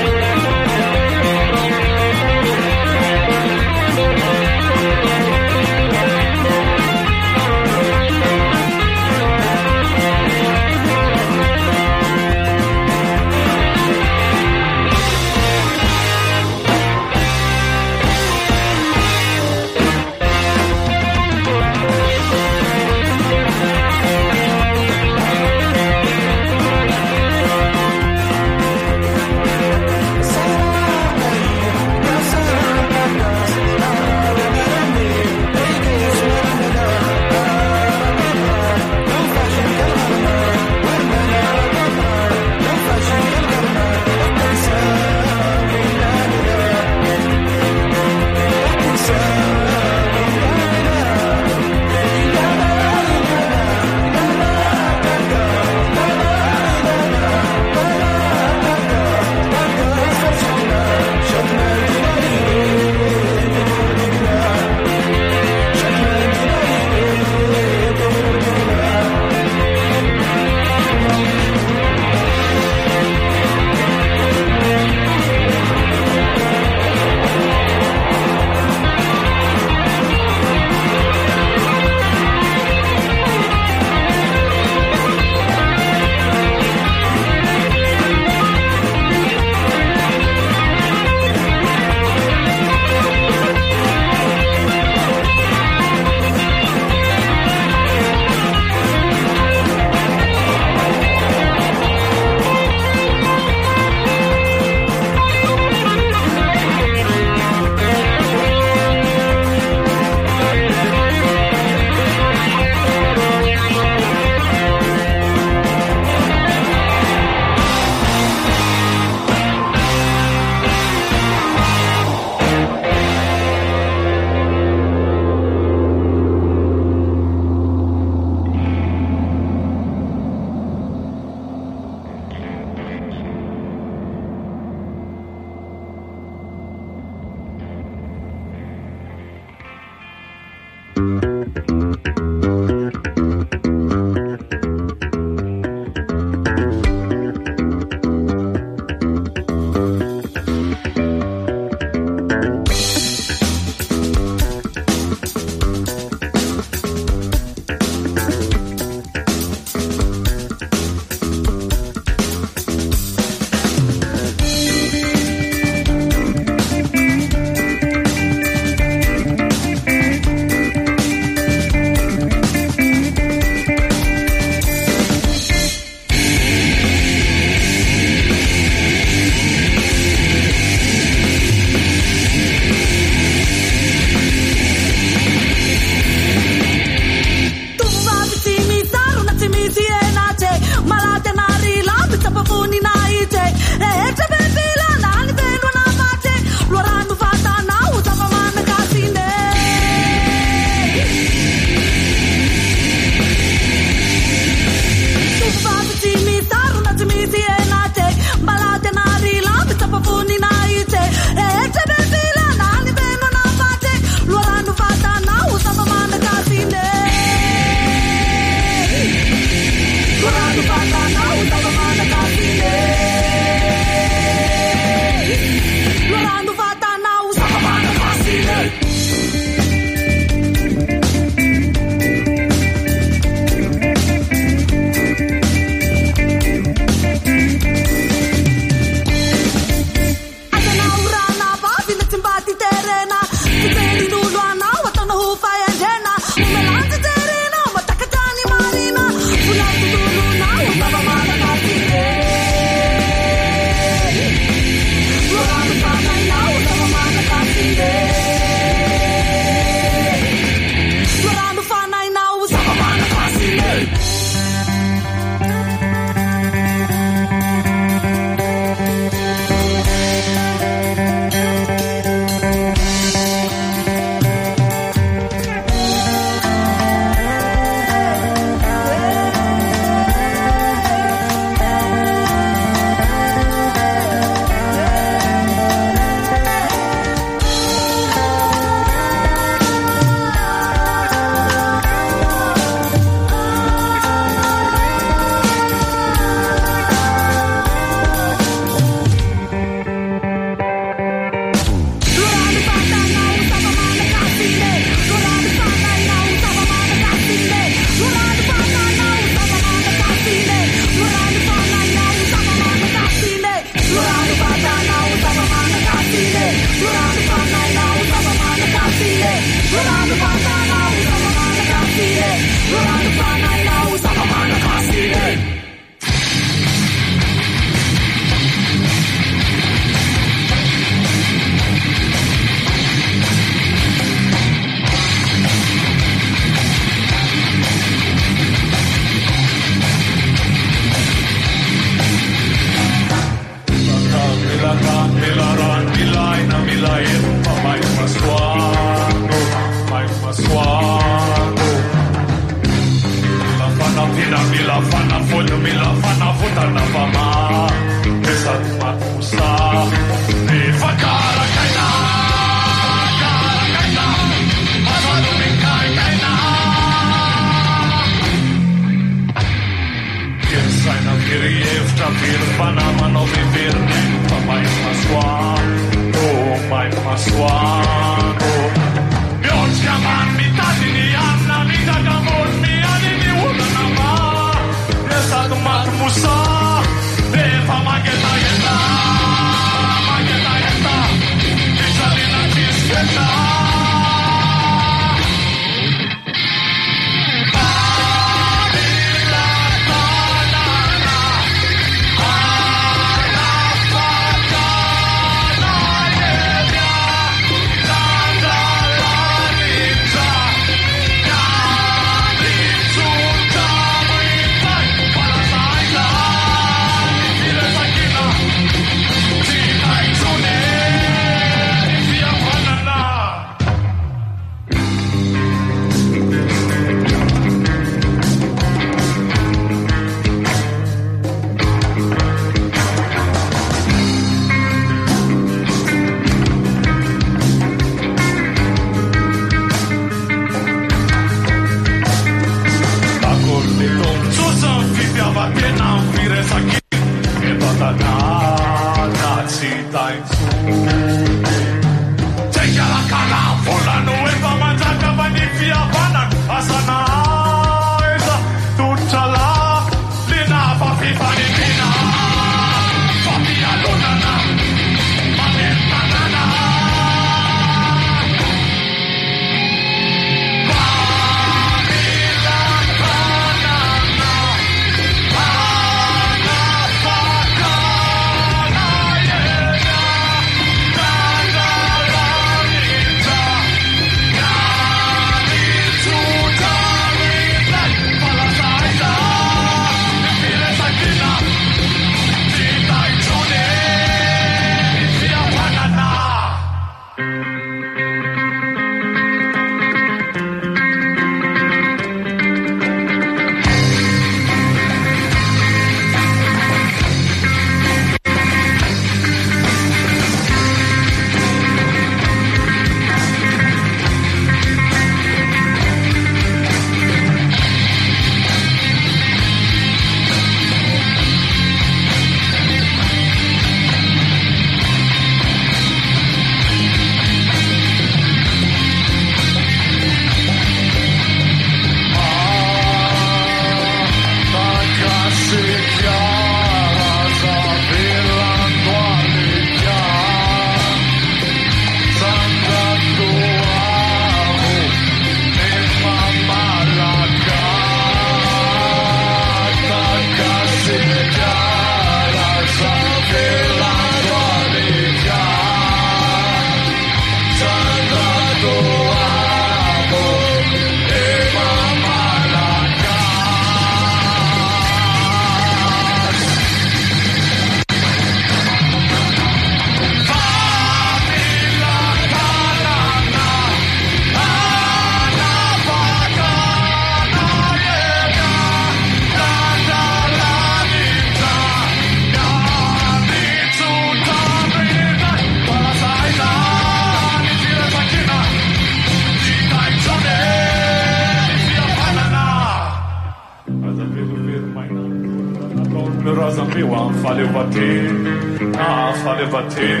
Batim, 597.71 598.71
Nachal 598.73 599.39
Batim. 599.51 600.00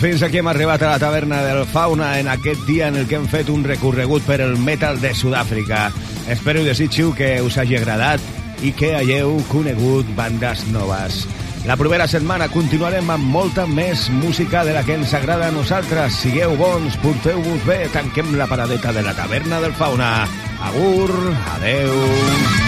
fins 0.00 0.22
aquí 0.24 0.38
hem 0.40 0.48
arribat 0.48 0.80
a 0.82 0.94
la 0.94 0.98
taverna 0.98 1.42
del 1.44 1.66
Fauna 1.68 2.14
en 2.18 2.28
aquest 2.32 2.62
dia 2.64 2.88
en 2.88 2.96
el 2.96 3.06
que 3.08 3.18
hem 3.18 3.26
fet 3.28 3.50
un 3.52 3.64
recorregut 3.66 4.24
per 4.24 4.38
el 4.40 4.56
metal 4.56 5.00
de 5.00 5.12
Sud-àfrica. 5.14 5.90
Espero 6.32 6.62
i 6.62 6.68
desitjo 6.68 7.12
que 7.16 7.34
us 7.44 7.58
hagi 7.60 7.76
agradat 7.76 8.24
i 8.64 8.72
que 8.72 8.94
hagueu 8.96 9.36
conegut 9.50 10.08
bandes 10.16 10.64
noves. 10.72 11.26
La 11.68 11.76
propera 11.76 12.08
setmana 12.08 12.48
continuarem 12.48 13.12
amb 13.12 13.28
molta 13.34 13.66
més 13.68 14.08
música 14.14 14.64
de 14.64 14.72
la 14.72 14.86
que 14.86 14.96
ens 14.96 15.12
agrada 15.16 15.50
a 15.50 15.54
nosaltres. 15.54 16.16
Sigueu 16.22 16.56
bons, 16.56 16.96
porteu-vos 17.04 17.68
bé, 17.68 17.82
tanquem 17.92 18.32
la 18.40 18.48
paradeta 18.48 18.96
de 18.96 19.04
la 19.04 19.14
taverna 19.18 19.60
del 19.60 19.76
Fauna. 19.76 20.24
Agur, 20.70 21.12
adeu... 21.58 22.59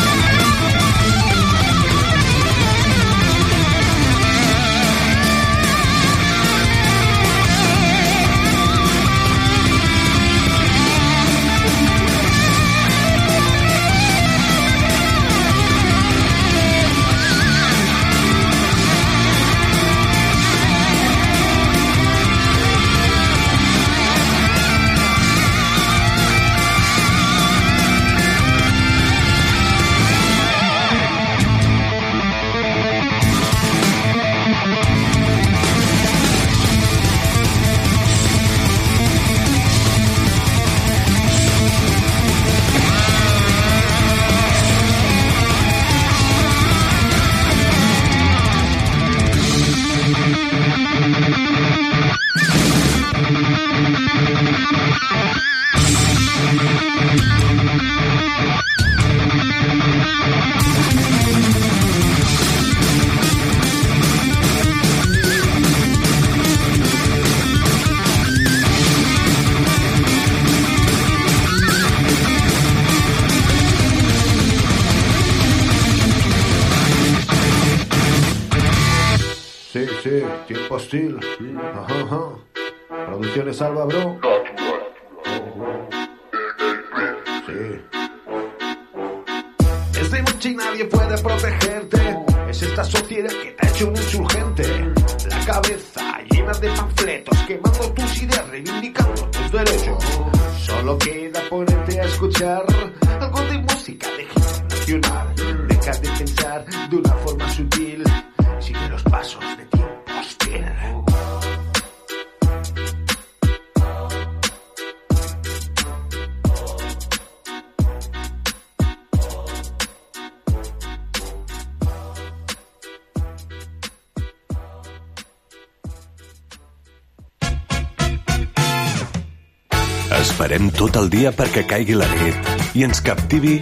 Esperem 130.22 130.68
tot 130.70 130.94
el 131.00 131.08
dia 131.10 131.32
perquè 131.34 131.64
caigui 131.66 131.96
la 131.98 132.06
nit 132.12 132.76
i 132.78 132.84
ens 132.86 133.00
captivi 133.02 133.56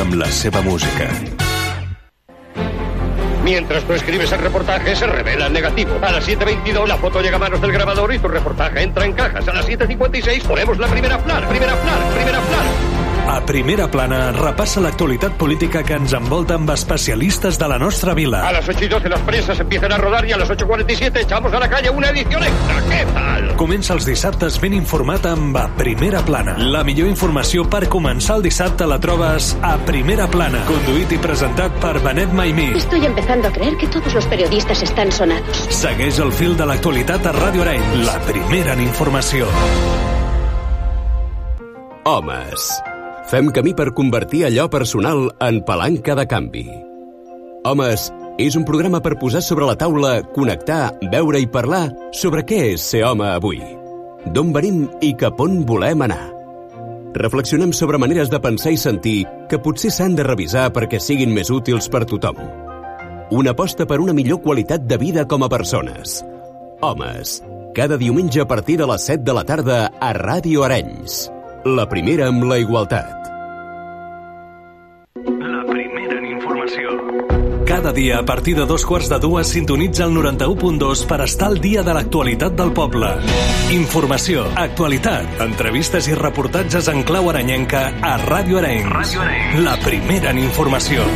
amb 0.00 0.16
la 0.18 0.26
seva 0.26 0.64
música. 0.66 1.06
Mientras 3.44 3.84
tú 3.84 3.92
escribes 3.92 4.32
el 4.32 4.40
reportaje, 4.40 4.96
se 4.96 5.06
revela 5.06 5.46
el 5.46 5.52
negativo. 5.52 5.94
A 6.02 6.10
las 6.10 6.26
7.22 6.26 6.88
la 6.88 6.96
foto 6.96 7.20
llega 7.20 7.36
a 7.36 7.38
manos 7.38 7.60
del 7.60 7.70
grabador 7.70 8.12
y 8.12 8.18
tu 8.18 8.26
reportaje 8.26 8.82
entra 8.82 9.04
en 9.04 9.12
cajas. 9.12 9.46
A 9.46 9.52
las 9.52 9.68
7.56 9.68 10.42
ponemos 10.42 10.76
la 10.78 10.88
primera 10.88 11.22
plan, 11.22 11.48
primera 11.48 11.80
plan, 11.80 12.14
primera 12.14 12.40
plan. 12.40 12.93
A 13.26 13.40
primera 13.44 13.90
plana 13.90 14.32
repassa 14.32 14.80
l'actualitat 14.84 15.32
política 15.40 15.82
que 15.82 15.96
ens 15.96 16.12
envolta 16.14 16.54
amb 16.58 16.70
especialistes 16.70 17.58
de 17.58 17.66
la 17.68 17.78
nostra 17.78 18.12
A 18.12 18.14
vila. 18.14 18.52
las 18.52 18.68
8 18.68 18.84
y 18.84 18.88
12 18.88 19.08
las 19.08 19.20
presas 19.20 19.58
empiezan 19.60 19.92
a 19.92 19.98
rodar 19.98 20.24
y 20.26 20.32
a 20.32 20.36
las 20.36 20.48
8.47 20.50 21.22
echamos 21.22 21.52
a 21.52 21.58
la 21.58 21.68
calle 21.68 21.90
una 21.90 22.10
edición 22.10 22.42
extra. 22.44 22.82
¿Qué 22.90 23.04
tal? 23.12 23.56
Comença 23.56 23.94
els 23.94 24.04
dissabtes 24.06 24.60
ben 24.60 24.74
informat 24.74 25.26
amb 25.26 25.56
A 25.56 25.68
Primera 25.76 26.20
Plana. 26.22 26.56
La 26.58 26.84
millor 26.84 27.08
informació 27.08 27.64
per 27.68 27.88
començar 27.88 28.36
el 28.36 28.42
dissabte 28.46 28.86
la 28.86 29.00
trobes 29.00 29.56
a 29.62 29.76
Primera 29.88 30.28
Plana. 30.28 30.64
Conduït 30.68 31.12
i 31.16 31.18
presentat 31.18 31.72
per 31.80 31.98
Benet 32.04 32.32
Maimí. 32.32 32.72
Estoy 32.76 33.06
empezando 33.06 33.48
a 33.48 33.52
creer 33.52 33.76
que 33.78 33.88
todos 33.88 34.12
los 34.14 34.26
periodistas 34.26 34.82
están 34.82 35.10
sonados. 35.10 35.66
Segueix 35.70 36.18
el 36.18 36.32
fil 36.32 36.56
de 36.56 36.66
l'actualitat 36.66 37.26
a 37.26 37.32
Ràdio 37.32 37.62
Arenys. 37.66 38.06
La 38.06 38.20
primera 38.20 38.74
en 38.74 38.82
informació. 38.82 39.48
Homes. 42.04 42.82
Fem 43.34 43.48
camí 43.50 43.72
per 43.74 43.88
convertir 43.90 44.44
allò 44.46 44.68
personal 44.70 45.24
en 45.42 45.56
palanca 45.66 46.14
de 46.14 46.22
canvi. 46.30 46.68
Homes 47.66 48.04
és 48.38 48.54
un 48.54 48.62
programa 48.62 49.00
per 49.02 49.16
posar 49.18 49.40
sobre 49.42 49.66
la 49.66 49.74
taula, 49.74 50.20
connectar, 50.36 51.00
veure 51.10 51.40
i 51.42 51.48
parlar 51.50 51.88
sobre 52.14 52.44
què 52.46 52.60
és 52.76 52.86
ser 52.92 53.02
home 53.02 53.26
avui, 53.26 53.58
d'on 54.30 54.54
venim 54.54 54.84
i 55.02 55.10
cap 55.18 55.42
on 55.42 55.64
volem 55.66 56.06
anar. 56.06 56.20
Reflexionem 57.18 57.74
sobre 57.74 57.98
maneres 57.98 58.30
de 58.30 58.38
pensar 58.38 58.70
i 58.70 58.78
sentir 58.78 59.24
que 59.50 59.58
potser 59.58 59.90
s'han 59.90 60.14
de 60.14 60.30
revisar 60.30 60.68
perquè 60.70 61.02
siguin 61.02 61.34
més 61.34 61.50
útils 61.50 61.90
per 61.90 62.06
tothom. 62.06 62.38
Una 63.34 63.58
aposta 63.58 63.82
per 63.82 63.98
una 63.98 64.14
millor 64.14 64.44
qualitat 64.46 64.86
de 64.86 65.02
vida 65.08 65.26
com 65.26 65.42
a 65.42 65.50
persones. 65.50 66.20
Homes, 66.86 67.40
cada 67.74 67.98
diumenge 67.98 68.46
a 68.46 68.46
partir 68.46 68.78
de 68.78 68.92
les 68.94 69.10
7 69.10 69.26
de 69.26 69.40
la 69.42 69.42
tarda 69.42 69.88
a 69.98 70.14
Ràdio 70.22 70.62
Arenys. 70.70 71.24
La 71.64 71.86
primera 71.88 72.26
amb 72.28 72.42
la 72.44 72.58
igualtat. 72.60 73.28
La 75.24 75.62
primera 75.64 76.18
en 76.18 76.26
informació. 76.28 76.90
Cada 77.64 77.90
dia, 77.96 78.18
a 78.18 78.24
partir 78.26 78.54
de 78.58 78.66
dos 78.66 78.84
quarts 78.84 79.08
de 79.08 79.18
dues, 79.18 79.48
sintonitza 79.48 80.04
el 80.04 80.12
91.2 80.12 81.06
per 81.08 81.22
estar 81.24 81.48
al 81.48 81.62
dia 81.64 81.82
de 81.82 81.94
l'actualitat 81.96 82.52
del 82.52 82.74
poble. 82.76 83.14
Informació, 83.72 84.44
actualitat, 84.60 85.40
entrevistes 85.40 86.10
i 86.12 86.18
reportatges 86.20 86.92
en 86.92 87.00
clau 87.02 87.32
aranyenca 87.32 87.86
a 87.96 88.18
Ràdio 88.20 88.60
Arenys. 88.60 88.92
Ràdio 88.92 89.24
Arenys. 89.24 89.64
La 89.64 89.80
primera 89.80 90.36
en 90.36 90.44
informació. 90.44 91.08